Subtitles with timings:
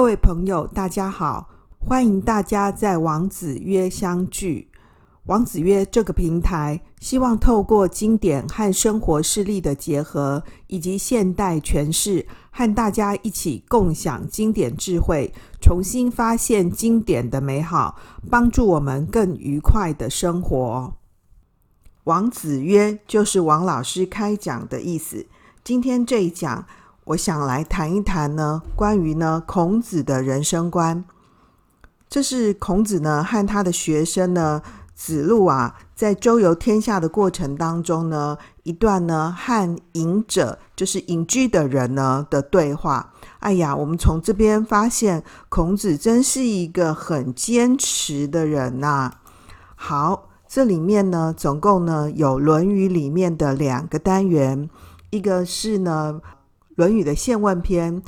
[0.00, 1.46] 各位朋友，大家好，
[1.78, 4.70] 欢迎大家在王子约相聚。
[5.24, 20.94] 王子约这个平台，希望透过经典和生活事例的结合，以及现代诠释，和大家一起共享经典智慧，重新发现经典的美好，帮助我们更愉快的生活。
[22.04, 25.26] 王子约就是王老师开讲的意思。
[25.62, 26.64] 今天这一讲。
[27.10, 31.04] 我想来谈一谈呢，关于呢孔子的人生观。
[32.08, 34.62] 这是孔子呢和他的学生呢
[34.94, 43.12] 子路啊，在周游天下的过程当中呢，一段呢和隐者，就是隐居的人呢的对话。
[43.40, 49.14] 哎呀，我们从这边发现，孔子真是一个很坚持的人呐、
[49.74, 54.70] 好，这里面呢，总共呢有《论语》里面的两个单元，
[55.10, 56.20] 一个是呢。
[56.80, 58.02] 《论语》的宪问篇，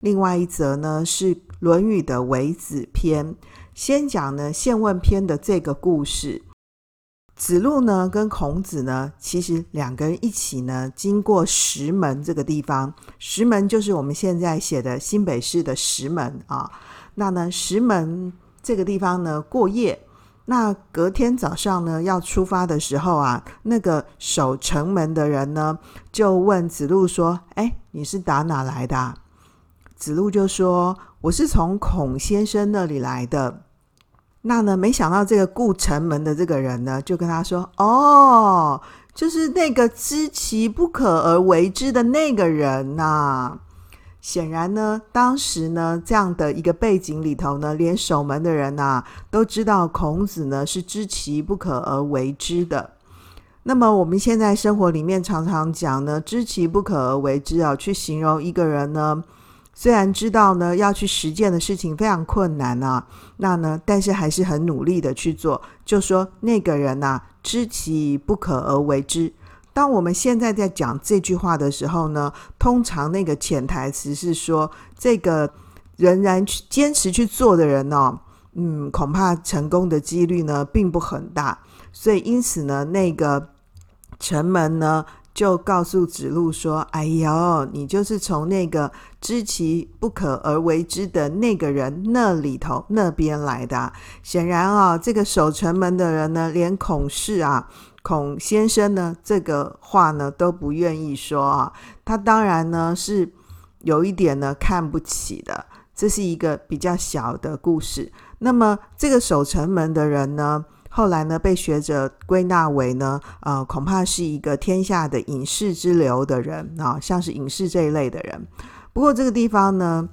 [0.00, 3.34] 另外一则呢是《论语》的微子篇。
[3.72, 6.42] 先讲呢宪问篇的这个故事。
[7.34, 12.92] 子路呢跟孔子呢，其实两个人一起呢经过石门这个地方。
[13.18, 16.70] 石门就是我们现在写的新北市的石门啊。
[17.14, 18.30] 那呢石门
[18.62, 19.98] 这个地方呢过夜。
[20.50, 25.78] 那隔天早上呢，要出发的时候啊，那个守城门的人呢，
[26.10, 29.14] 就问子路说：“哎，你是打哪来的？”
[29.94, 33.60] 子路就说：“我是从孔先生那里来的。”
[34.40, 38.80] 那呢，没想到这个顾城门的这个人呢，就跟他说：“哦，
[39.12, 43.58] 就是那个知其不可而为之的那个人呐。”
[44.20, 52.90] 显然呢，当时呢，这样的一个背景里头呢，连守门的人呐、都知道孔子呢是知其不可而为之的。
[53.62, 59.22] 那么我们现在生活里面常常讲呢，知其不可而为之啊，去形容一个人呢，
[59.72, 69.32] 虽然知道呢要去实践的事情非常困难啊，那呢，但是还是很努力的去做，就说那个人呐、知其不可而为之。
[69.78, 74.68] 当我们现在在讲这句话的时候呢，通常那个潜台词是说，
[74.98, 75.48] 这个
[75.96, 78.18] 仍然去坚持去做的人呢、哦，
[78.54, 81.56] 嗯，恐怕成功的几率呢并不很大。
[81.92, 83.50] 所以因此呢，那个
[84.18, 88.90] 城门呢就告诉子路说：“哎呦，你就是从那个
[89.20, 93.92] 知其不可而为之的那个人那里头那边来的。”
[94.24, 97.68] 显然啊、这个守城门的人呢，连孔氏啊。
[98.08, 101.70] 孔先生呢，这个话呢都不愿意说啊。
[102.06, 103.30] 他当然呢是
[103.80, 105.66] 有一点呢看不起的。
[105.94, 108.10] 这是一个比较小的故事。
[108.38, 118.46] 那么这个守城门的人呢，后来呢被学者归纳为呢，呃，恐怕是一个天下的隐士之流的人啊，像是隐士这一类的人。
[118.94, 120.08] 不过这个地方呢。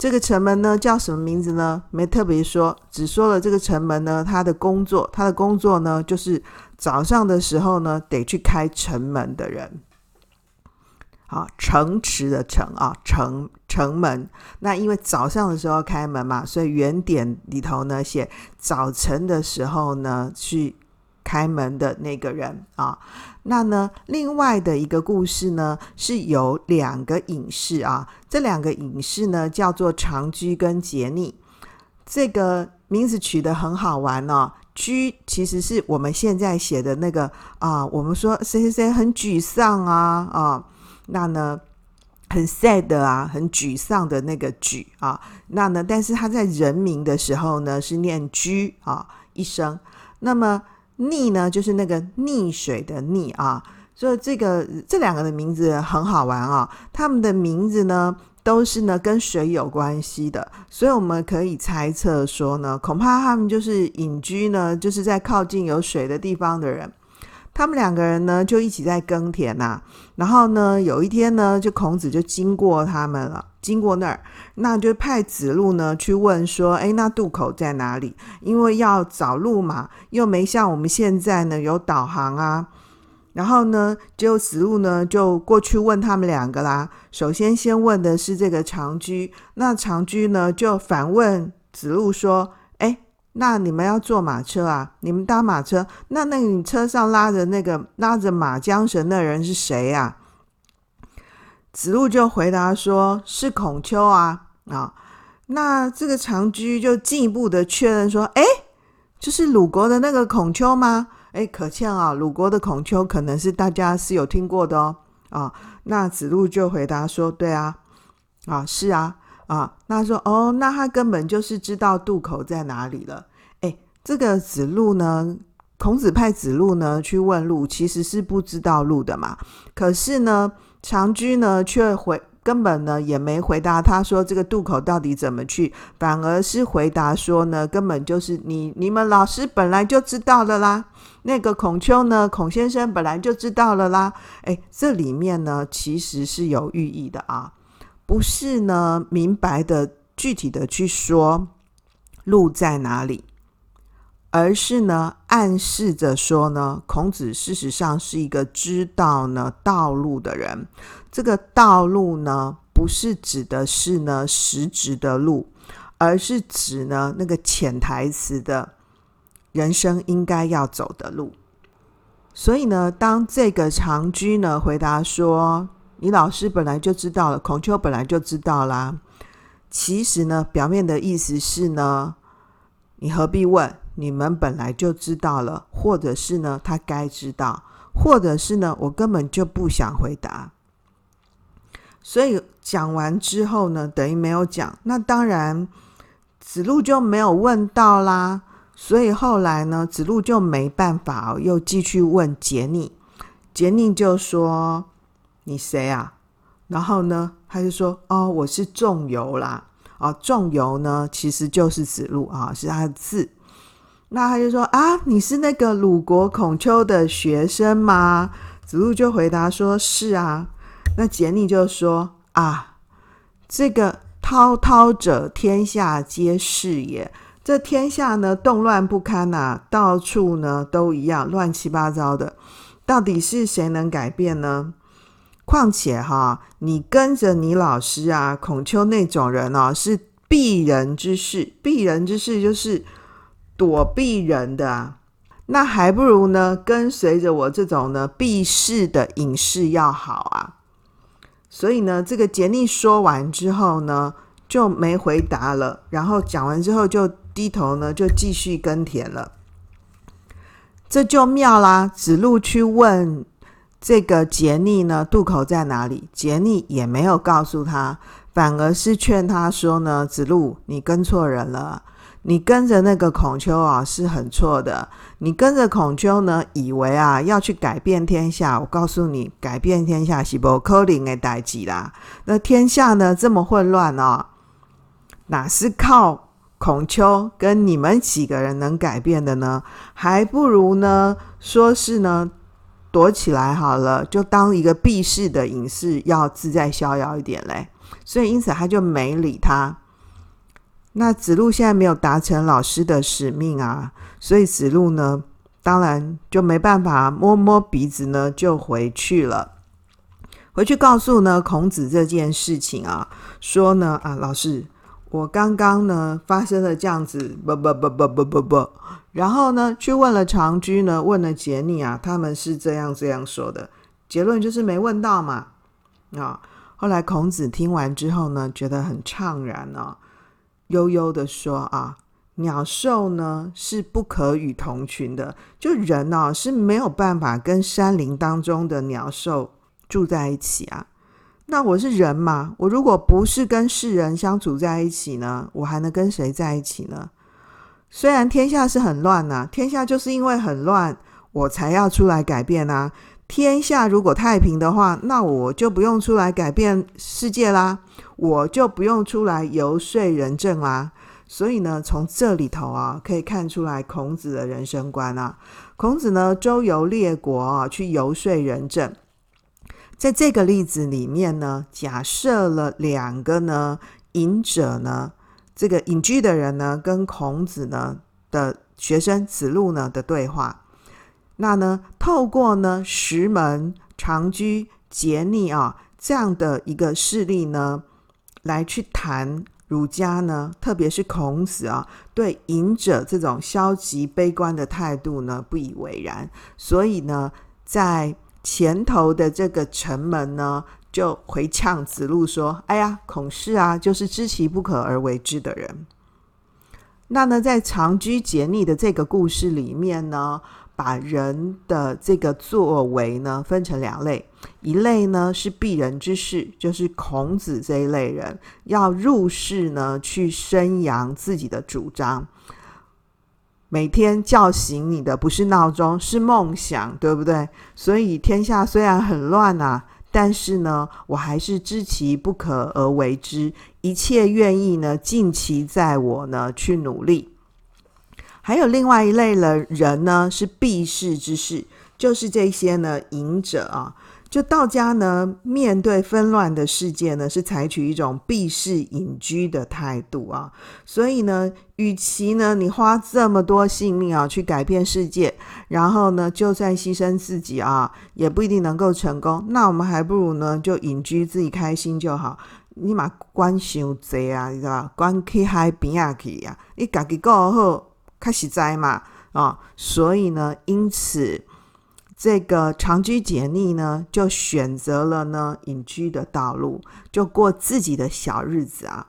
[0.00, 1.82] 这个城门呢叫什么名字呢？
[1.90, 6.42] 没特别说，只说了这个城门呢，他的工作，他的工作呢，就是
[6.78, 9.82] 早上的时候呢，得去开城门的人。
[11.26, 14.26] 好，城池的城啊，城城门。
[14.60, 20.76] 那因为早上的时候开门嘛，所以原点里头呢写早晨的时候呢去
[21.24, 22.98] 开门的那个人啊。
[23.44, 31.34] 那呢，另外的一个故事呢，是有两个隐士啊，这两个隐士呢叫做长居跟桀逆，
[32.04, 34.52] 这个名字取得很好玩哦。
[34.74, 37.30] 居其实是我们现在写的那个
[37.60, 40.64] 啊，我们说谁谁谁很沮丧啊啊，
[41.06, 41.58] 那呢
[42.28, 49.80] 很 sad 啊，很沮丧的那个沮啊，那呢，但是他在人名的时候呢是念居啊一声，
[50.18, 50.60] 那么。
[51.00, 53.62] 溺呢，就是那个溺水的溺啊，
[53.94, 66.92] 所以这个这两个的名字很好玩啊，他们的名字呢都是呢跟水有关系的，所以我们可以猜测说呢，恐怕他们就是隐居呢，就是在靠近有水的地方的人。
[67.60, 69.82] 他们两个人呢，就一起在耕田呐、啊。
[70.14, 74.20] 然后呢，有一天呢，就孔子就经过他们了，经过那儿，
[74.54, 78.16] 那就派子路呢去问说：“哎，那渡口在哪里？
[78.40, 82.68] 因为要找路嘛，又没像我们现在呢有导航啊。”
[83.34, 86.88] 然后呢，就子路呢就过去问他们两个啦。
[87.12, 92.54] 首先先问的是这个长居，那长居呢就反问子路说。
[93.34, 94.92] 那你们要坐马车啊？
[95.00, 95.86] 你们搭马车？
[96.08, 100.16] 那那你车上拉着那个拉着马缰绳的人是谁呀？
[101.72, 104.92] 子路就回答说：“是孔丘啊！”啊，
[105.46, 108.42] 那这个长居就进一步的确认说：“诶，
[109.20, 114.96] 就是鲁国的那个孔丘吗？”诶，可见啊，鲁国的孔丘可能是大家是有听过的哦。
[115.28, 115.52] 啊，
[115.84, 117.76] 那子路就回答说：“对啊，
[118.46, 119.18] 啊是啊。”
[119.54, 119.74] 啊。
[119.88, 123.26] 那说哦，那他根本就是知道渡口在哪里了。
[123.60, 125.36] 诶，这个子路呢，
[125.78, 129.36] 孔子派子路呢去问路，其实是不知道路的嘛。
[129.74, 130.52] 可是呢，
[130.82, 132.22] 长居呢却回。
[132.42, 140.86] 根本呢也没回答，他说这个渡口到底怎么去，反而是回答说呢，根本就是你你们老师本来就知道了啦。
[141.24, 144.14] 那个孔丘呢，孔先生本来就知道了啦。
[144.44, 147.52] 诶，这里面呢其实是有寓意的啊，
[148.10, 151.46] 不是呢明白的具体的去说
[152.24, 153.22] 路在哪里，
[154.30, 160.66] 而是呢暗示着说呢，孔子事实上是一个知道呢道路的人。
[161.12, 165.46] 这个道路呢，不是指的是呢实质的路，
[165.96, 168.72] 而是指呢那个潜台词的
[169.52, 171.32] 人生应该要走的路。
[172.34, 175.68] 所以呢，当这个长居呢回答说
[176.00, 178.98] ：“你老师本来就知道了，孔丘本来就知道啦。”
[179.70, 182.16] 其实呢，表面的意思是呢，
[182.96, 183.76] 你何必问？
[183.94, 187.62] 你们本来就知道了，或者是呢他该知道，
[187.94, 190.50] 或者是呢我根本就不想回答。
[192.02, 194.78] 所以讲完之后呢，等于没有讲。
[194.84, 195.68] 那当然，
[196.40, 198.42] 子路就没有问到啦。
[198.74, 202.90] 所以后来呢，子路就没办法，又继续问杰尼，
[203.52, 204.86] 杰尼就说
[205.50, 206.14] ：“你谁啊？”
[206.68, 209.64] 然后呢，他就说：“哦，我是仲由啦。”
[209.98, 213.28] 啊，仲由呢，其实就是子路啊，是他的字。
[214.10, 218.30] 那他就说：“啊，你是那个鲁国孔丘的学生吗？”
[218.64, 220.46] 子路就回答说：“是啊。”
[220.96, 222.76] 那桀逆就说啊，
[223.48, 227.12] 这个滔滔者，天下皆是也。
[227.44, 232.36] 这天下呢，动乱不堪呐，到处呢都一样，乱七八糟的。
[232.86, 234.72] 到底是谁能改变呢？
[235.50, 239.98] 况且哈，你跟着你老师啊，孔丘那种人哦，是
[240.28, 241.54] 避人之事。
[241.60, 242.84] 避人之事就是
[243.56, 244.98] 躲避人的啊。
[245.46, 250.54] 那还不如呢，跟随着我这种呢，避世的隐士要好啊。
[251.48, 254.14] 所以呢，这个桀逆说完之后呢，
[254.48, 255.80] 就没回答了。
[255.90, 259.32] 然后讲完之后，就低头呢，就继续耕田了。
[260.88, 261.88] 这就妙啦！
[261.88, 263.24] 子路去问
[263.80, 266.08] 这个桀逆呢，渡口在哪里？
[266.14, 267.98] 桀逆也没有告诉他，
[268.34, 271.82] 反而是劝他说呢：“子路，你跟错人了。”
[272.22, 274.90] 你跟着那个孔丘啊，是很错的。
[275.20, 278.60] 你跟着孔丘呢，以为啊要去改变天下。
[278.60, 281.94] 我告诉你，改变天下是不可能的代志啦。
[282.26, 284.26] 那天下呢这么混乱哦，
[285.28, 286.28] 哪是靠
[286.58, 289.62] 孔丘跟你们几个人能改变的呢？
[289.94, 292.30] 还不如呢说是呢
[292.90, 297.68] 躲起来好了，就当一个避世的隐士，要自在逍遥一点嘞。
[298.04, 299.78] 所以因此他就没理他。
[300.92, 305.22] 那子路现在没有达成老师的使命啊，所以子路呢，
[305.62, 309.52] 当然就没办法摸摸鼻子呢，就回去了。
[310.52, 313.08] 回去告诉呢孔子这件事情啊，
[313.40, 314.66] 说呢啊，老师，
[315.10, 318.70] 我刚刚呢发生了这样子，不不不不不不不，
[319.12, 323.68] 然后呢去问了长居呢，问了杰尼啊，他们是这样这样说的，
[324.08, 325.48] 结论就是没问到嘛。
[326.16, 326.40] 啊，
[326.76, 329.96] 后来孔子听完之后呢，觉得很怅然啊。
[330.68, 331.96] 悠悠的说啊，
[332.36, 339.50] 鸟兽呢是不可与同群的，就人呢、是没有办法跟山林当中的鸟兽
[339.88, 340.86] 住在一起啊。
[341.50, 347.10] 那我是人嘛，我如果不是跟世人相处在一起呢，我还能跟谁在一起呢？
[347.90, 350.96] 虽然天下是很乱呐、啊，天下就是因为很乱，
[351.32, 352.92] 我才要出来改变啊。
[353.26, 357.80] 天下如果太平的话，那我就不用出来改变世界啦，
[358.14, 360.92] 我就不用出来游说人政啦。
[361.26, 365.36] 所以呢，从这里头啊，可以看出来孔子的人生观啊。
[365.76, 368.92] 孔子呢，周游列国啊，去游说人政。
[370.00, 373.78] 在这个例子里面呢，假设了两个呢
[374.12, 375.12] 隐者呢，
[375.54, 377.98] 这个隐居的人呢，跟孔子呢
[378.30, 380.62] 的学生子路呢的对话。
[381.36, 387.82] 那呢，透过呢石门、长居、桀逆啊这样的一个事例呢，
[388.40, 396.30] 来去谈儒家呢，特别是孔子啊，对隐者这种消极悲观的态度呢不以为然。
[396.56, 397.30] 所以呢，
[397.66, 405.86] 在前头的这个城门呢，就回呛子路说：“哎呀，孔氏啊，就是知其不可而为之的人。”
[407.08, 410.40] 那呢，在长居桀逆的这个故事里面呢。
[410.76, 414.26] 把人的这个作为呢分成两类，
[414.62, 422.26] 一类呢是避人之事，就是孔子这一类人，要入世呢去宣扬自己的主张。
[423.72, 427.48] 每天叫醒你的不是闹钟，是梦想，对不对？
[427.76, 437.32] 所以天下虽然很乱啊，但是呢，我还是知其不可而为之，一切愿意呢尽其在我呢去努力。
[438.42, 441.64] 还有另外一类的人呢，是避世之士，
[441.96, 443.94] 就是这些呢隐者啊。
[444.30, 450.52] 就道家呢，面对纷乱的世界呢，是采取一种避世隐居的态度啊。
[450.86, 455.34] 所以呢，与其呢你花这么多性命啊去改变世界，
[455.66, 459.44] 然后呢就算牺牲自己啊，也不一定能够成功。
[459.48, 462.38] 那我们还不如呢就隐居，自己开心就好。
[462.76, 464.92] 你嘛关伤济啊，你知道吧？
[464.94, 467.88] 关去海边啊去呀，你自己过好，
[468.20, 469.58] 较实在嘛啊。
[469.76, 471.42] 所以呢，因此。
[472.22, 479.06] 这个长居简逆呢，就选择了呢隐居的道路，就过自己的小日子啊。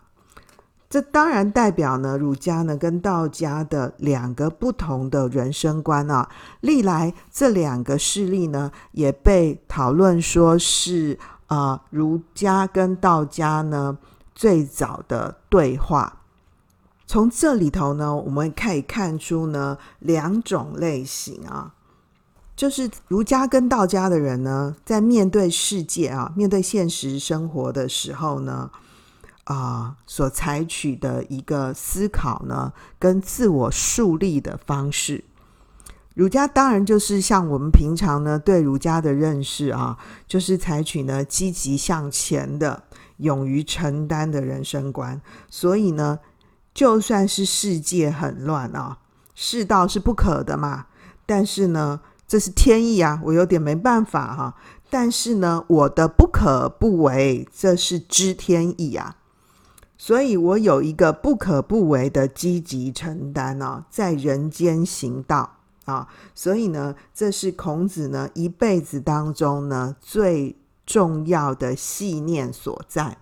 [0.89, 6.29] 这当然代表呢儒家呢跟道家的两个不同的人生观啊。
[6.61, 13.97] 历来这两个势力呢，也被讨论说是啊、儒家跟道家呢
[14.33, 16.21] 最早的对话。
[17.05, 21.73] 从这里头呢，我们可以看出呢两种类型啊。
[22.61, 28.69] 就是儒家跟道家的人呢，在面对世界啊，面对现实生活的时候呢，
[29.45, 35.23] 啊、所采取的一个思考呢，跟自我树立的方式，
[36.13, 42.83] 儒家当然就是像我们平常呢对儒家的认识啊，就是采取呢积极向前的、
[43.17, 45.19] 勇于承担的人生观。
[45.49, 46.19] 所以呢，
[46.75, 48.99] 就算是世界很乱啊，
[49.33, 50.85] 世道是不可的嘛，
[51.25, 52.01] 但是呢。
[52.31, 54.55] 这是天意啊，我有点没办法哈。
[54.89, 59.17] 但是呢，我的不可不为，这是知天意啊。
[59.97, 66.07] 所以我有一个不可不为的积极承担啊，在人间行道啊。
[66.33, 73.17] 所以呢，这是孔子呢一辈子当中呢最重要的信念所在。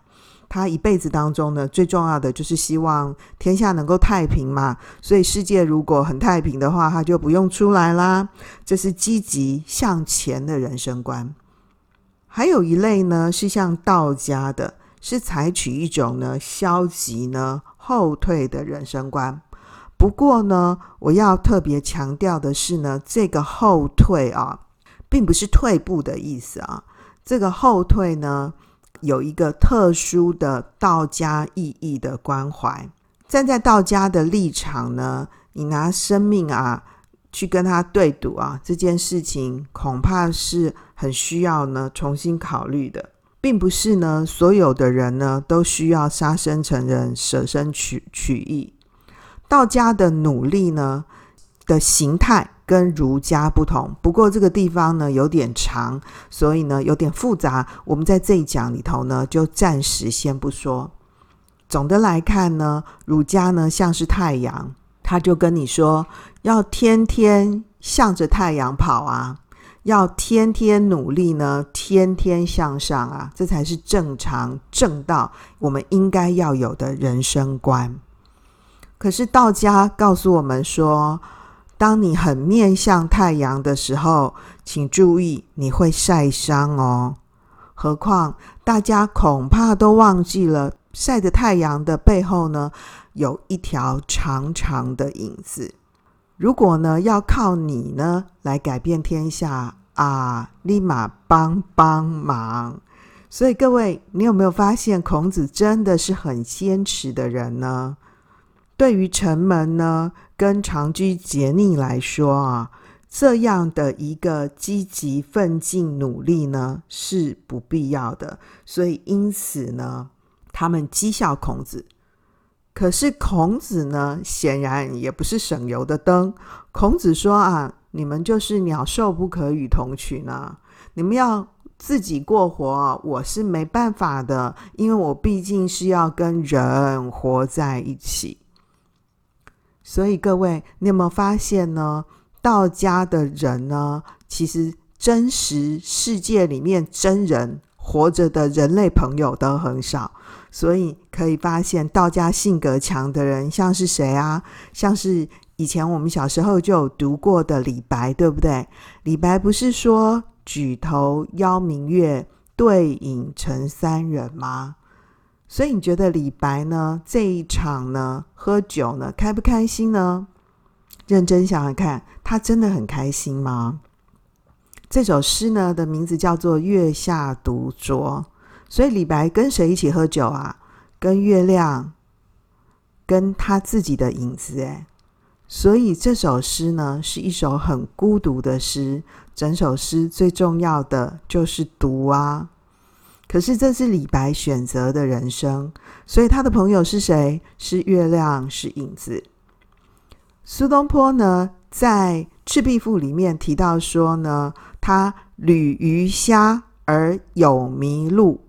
[0.49, 4.75] 他一辈子当中呢，最重要的就是希望天下能够太平嘛。
[4.99, 8.27] 所以世界如果很太平的话，他就不用出来啦。
[8.65, 11.35] 这是积极向前的人生观。
[12.25, 19.39] 还有一类呢，是像道家的，是采取一种呢消极呢后退的人生观。
[19.97, 24.61] 不过呢，我要特别强调的是呢，这个后退啊，
[25.07, 26.83] 并不是退步的意思啊。
[27.23, 28.51] 这个后退呢。
[29.01, 32.89] 有一个特殊的道家意义的关怀，
[33.27, 36.83] 站在道家的立场呢，你拿生命啊
[37.31, 48.73] 去跟他对赌啊，这件事情恐怕是很需要呢重新考虑的，并不是呢所有的人呢都需要杀身成仁、舍身取取义。
[49.47, 51.05] 道家的努力呢
[51.65, 52.51] 的形态。
[52.69, 55.99] 跟儒家不同，不过这个地方呢有点长，
[56.29, 57.65] 所以呢有点复杂。
[57.83, 60.91] 我们在这一讲里头呢，就暂时先不说。
[61.67, 66.05] 总的来看呢，儒家呢像是太阳，他就跟你说，
[66.43, 69.39] 要天天向着太阳跑啊，
[69.81, 77.95] 要天天努力呢，天天向上啊，这才是正常正道，我们应该要有的人生观。
[78.99, 81.19] 可是道家告诉我们说，
[81.79, 87.15] 当你很面向太阳的时候，请注意你会晒伤哦。
[87.73, 92.69] 何况大家恐怕都忘记了，晒着太阳的背后呢，
[93.13, 95.73] 有一条长长的影子。
[96.35, 102.81] 如果呢要靠你呢来改变天下啊，立马帮帮忙。
[103.29, 107.95] 所以各位，你有没有发现孔子真的是很坚持的人呢？
[108.75, 112.71] 对于城门呢，跟长居简逆来说啊，
[113.09, 118.39] 这样的一个积极奋进努力呢，是不必要的。
[118.65, 120.11] 所以因此呢，
[120.53, 121.85] 他们讥笑孔子。
[122.73, 126.33] 可是孔子呢，显然也不是省油的灯。
[126.71, 130.57] 孔子说啊，你们就是鸟兽不可与同群啊，
[130.93, 131.45] 你们要
[131.77, 138.37] 自己过活，我是没办法的，因为我毕竟是要跟人活在一起。
[139.89, 142.05] 所以各位，你有没有发现呢？
[142.43, 150.11] 道家的人呢，其实真实世界里面真人活着的人类朋友都很少。
[150.51, 154.43] 所以可以发现，道家性格强的人，像是谁啊？
[154.73, 158.67] 像是以前我们小时候就有读过的李白，对不对？
[159.01, 164.75] 李白不是说“举头邀明月，对影成三人”吗？
[165.51, 170.27] 所以你觉得李白呢，这一场呢，喝酒呢，开不开心呢？
[171.07, 173.81] 认真想想看，他真的很开心吗？
[174.87, 178.21] 这首诗呢的名字叫做《月下独酌》，
[178.69, 180.57] 所以李白跟谁一起喝酒啊？
[180.99, 181.93] 跟月亮，
[183.07, 184.59] 跟他自己的影子。
[184.59, 184.85] 诶，
[185.47, 189.01] 所以这首诗呢是一首很孤独的诗。
[189.33, 192.49] 整首诗最重要的就是独啊。
[193.31, 195.71] 可是这是李白选择的人生，
[196.07, 197.39] 所以他的朋友是谁？
[197.59, 199.23] 是月亮，是影子。
[200.43, 208.41] 苏东坡呢，在《赤壁赋》里面提到说呢，他侣鱼虾而友麋鹿，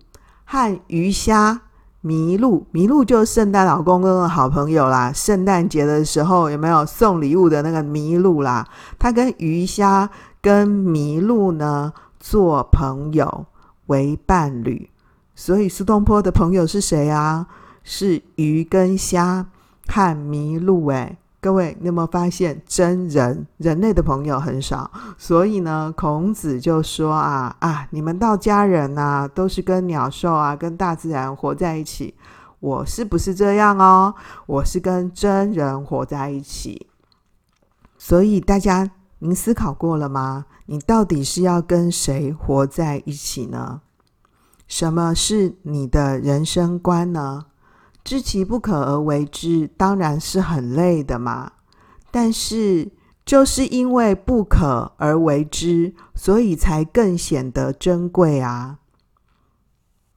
[0.45, 1.61] 和鱼虾、
[2.03, 5.13] 麋鹿，麋鹿就是圣诞老公公的好朋友啦。
[5.13, 8.67] 圣诞节的时候有没有送礼物的那个麋鹿啦？
[8.97, 10.09] 他跟鱼虾、
[10.41, 13.45] 跟麋鹿呢做朋友。
[13.91, 14.89] 为伴侣，
[15.35, 17.45] 所以苏东坡的朋友是谁啊？
[17.83, 19.45] 是鱼跟虾
[19.87, 20.87] 和麋鹿。
[20.87, 24.89] 诶，各位，你有没有发现，真人人类的朋友很少？
[25.17, 32.15] 所以呢，孔子就说啊啊，你们道家人呐、啊，都是跟鸟兽啊，跟大自然活在一起。
[32.59, 34.13] 我是不是这样哦？
[34.45, 36.87] 我是跟真人活在一起。
[37.97, 40.45] 所以大家，您思考过了吗？
[40.71, 43.81] 你到底是要跟谁活在一起呢？
[44.69, 47.47] 什么是你的人生观呢？
[48.05, 51.51] 知其不可而为之，当然是很累的嘛。
[52.09, 52.89] 但是
[53.25, 58.79] 就是因为不可而为之，所以才更显得珍贵啊。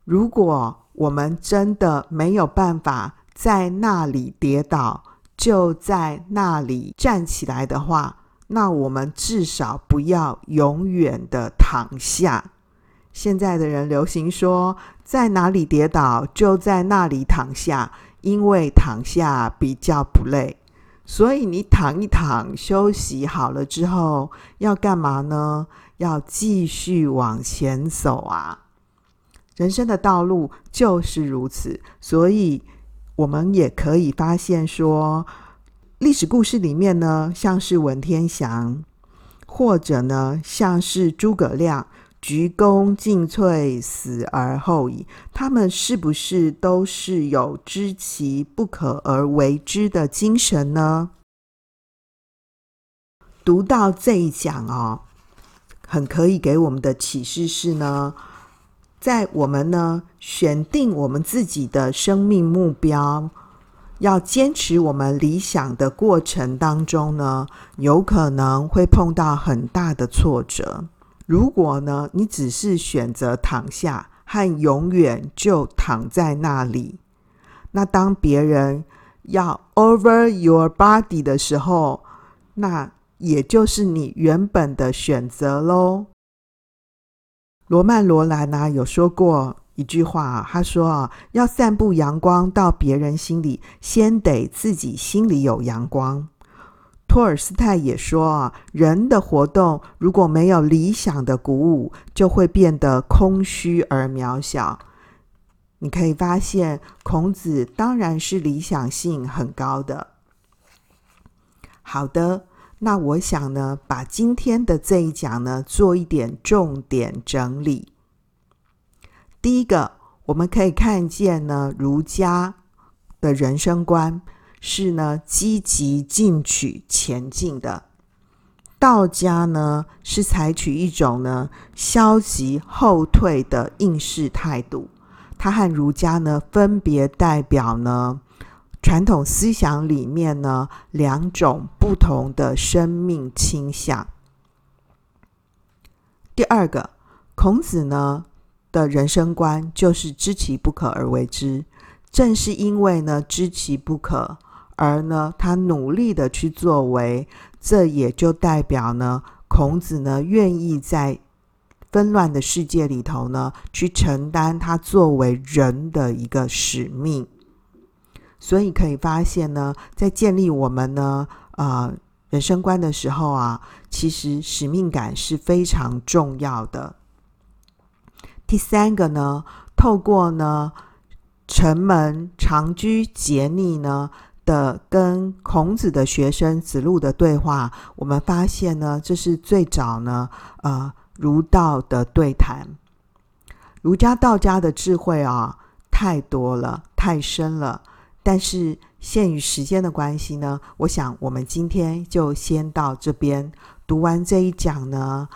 [0.05, 5.03] 如果我们真的没有办法在那里跌倒，
[5.37, 8.19] 就在那里站起来的话，
[8.55, 12.53] 那我们至少不要永远的躺下。
[13.13, 17.91] 现在的人流行说，在哪里跌倒就在那里躺下，
[18.21, 20.57] 因为躺下比较不累。
[21.05, 25.67] 所以你躺一躺，休息好了之后，要干嘛呢？
[25.97, 28.67] 要继续往前走啊！
[29.57, 32.63] 人生的道路就是如此，所以
[33.17, 35.27] 我们也可以发现说。
[35.99, 38.83] 历史故事里面呢，像是文天祥，
[39.47, 41.87] 或者呢，像是诸葛亮，
[42.21, 45.07] 鞠躬尽瘁，死而后已。
[45.33, 51.11] 他们是不是都是有知其不可而为之的精神呢？
[53.45, 55.03] 读到这一讲哦，
[55.87, 58.15] 很可以给我们的启示是呢，
[59.01, 63.31] 在我们呢选定我们自己的生命目标。
[63.99, 70.89] 要坚持我们理想的过程当中呢，有可能会碰到很大的挫折。
[71.27, 76.99] 如果呢，你只是选择躺下和永远就躺在那里，
[77.71, 78.85] 那当别人
[79.23, 82.03] 要 over your body 的时候，
[82.55, 86.07] 那也就是你原本的选择喽。
[87.69, 89.57] 罗曼·罗兰呢有说过。
[89.75, 96.29] 一句话啊，他说啊，要散布阳光到别人心里，先得自己心里有阳光。
[97.07, 104.79] 托尔斯泰也说啊，人的活动如果没有理想的鼓舞，就会变得空虚而渺小。
[105.81, 110.09] 你可以发现，孔子当然是理想性很高的。
[111.83, 112.47] 好的，
[112.79, 117.89] 那我想呢，把今天的这一讲呢，做一点重点整理。
[119.45, 119.93] 第一个，
[120.25, 122.55] 我们可以看见呢，儒家
[123.21, 124.23] 的人生观
[124.59, 127.83] 是呢积极进取前进的；
[128.79, 134.89] 道家呢是采取一种呢消极后退的应试态度。
[135.37, 138.19] 它和儒家呢分别代表呢
[138.81, 144.07] 传统思想里面呢两种不同的生命倾向。
[146.35, 146.89] 第二个，
[147.35, 148.25] 孔子呢，
[148.75, 151.65] 的人生观就是知其不可而为之，
[152.11, 154.37] 正是因为呢知其不可，
[154.75, 157.29] 而呢他努力的去作为，
[157.61, 161.21] 这也就代表呢孔子呢愿意在
[161.93, 167.29] 纷乱的世界里头呢去承担他作为人的一个使命。
[168.41, 171.95] 所以可以发现呢，在建立我们呢呃
[172.31, 176.97] 人生观的时候啊，其实使命感是非常重要的。
[178.47, 179.45] 第三个呢，
[179.77, 180.73] 透过呢
[181.47, 184.11] 城门长居节逆呢，
[184.45, 190.29] 的跟孔子的学生子路的对话，我们发现呢，这是最早呢，
[190.63, 192.69] 呃，儒道的对谈。
[193.83, 195.59] 儒家、道家的智慧啊，
[195.91, 197.83] 太多了，太深了。
[198.23, 203.53] 但是限于时间的关系呢，我想我们今天就先到这边。
[203.87, 205.29] 读完这一讲呢，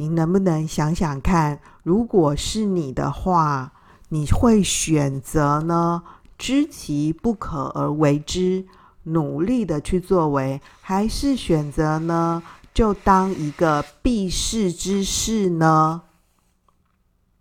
[0.00, 3.72] 您能不能想想看，如果是你的话，
[4.10, 6.02] 你会选择呢？
[6.38, 8.64] 知其不可而为之，
[9.02, 12.40] 努力的去作为，还是选择呢，
[12.72, 16.02] 就当一个避世之事呢？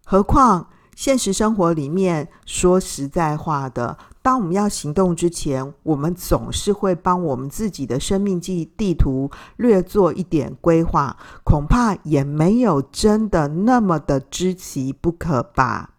[0.03, 15.91] 何况现实生活里面，说实在话的，当我们要行动之前，我们总是会帮我们自己的生命地地图略做一点规划，恐怕也没有真的那么的知其不可吧。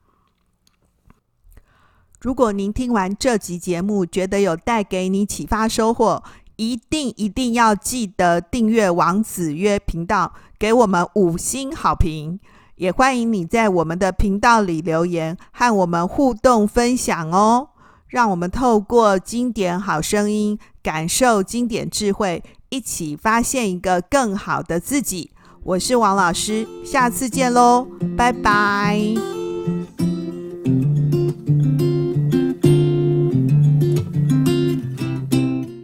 [2.20, 6.22] 如果您听完这集节目，觉得有带给你启发收获，
[6.56, 12.38] 一定一定要记得订阅王子约频道，给我们五星好评。
[12.76, 17.70] 也欢迎你在我们的频道里留言，和我们互动分享哦。
[18.08, 25.30] 让我们透过经典好声音感受经典智慧一起发现一个更好的自己。
[25.62, 29.14] 我是王老师下次见喽拜拜。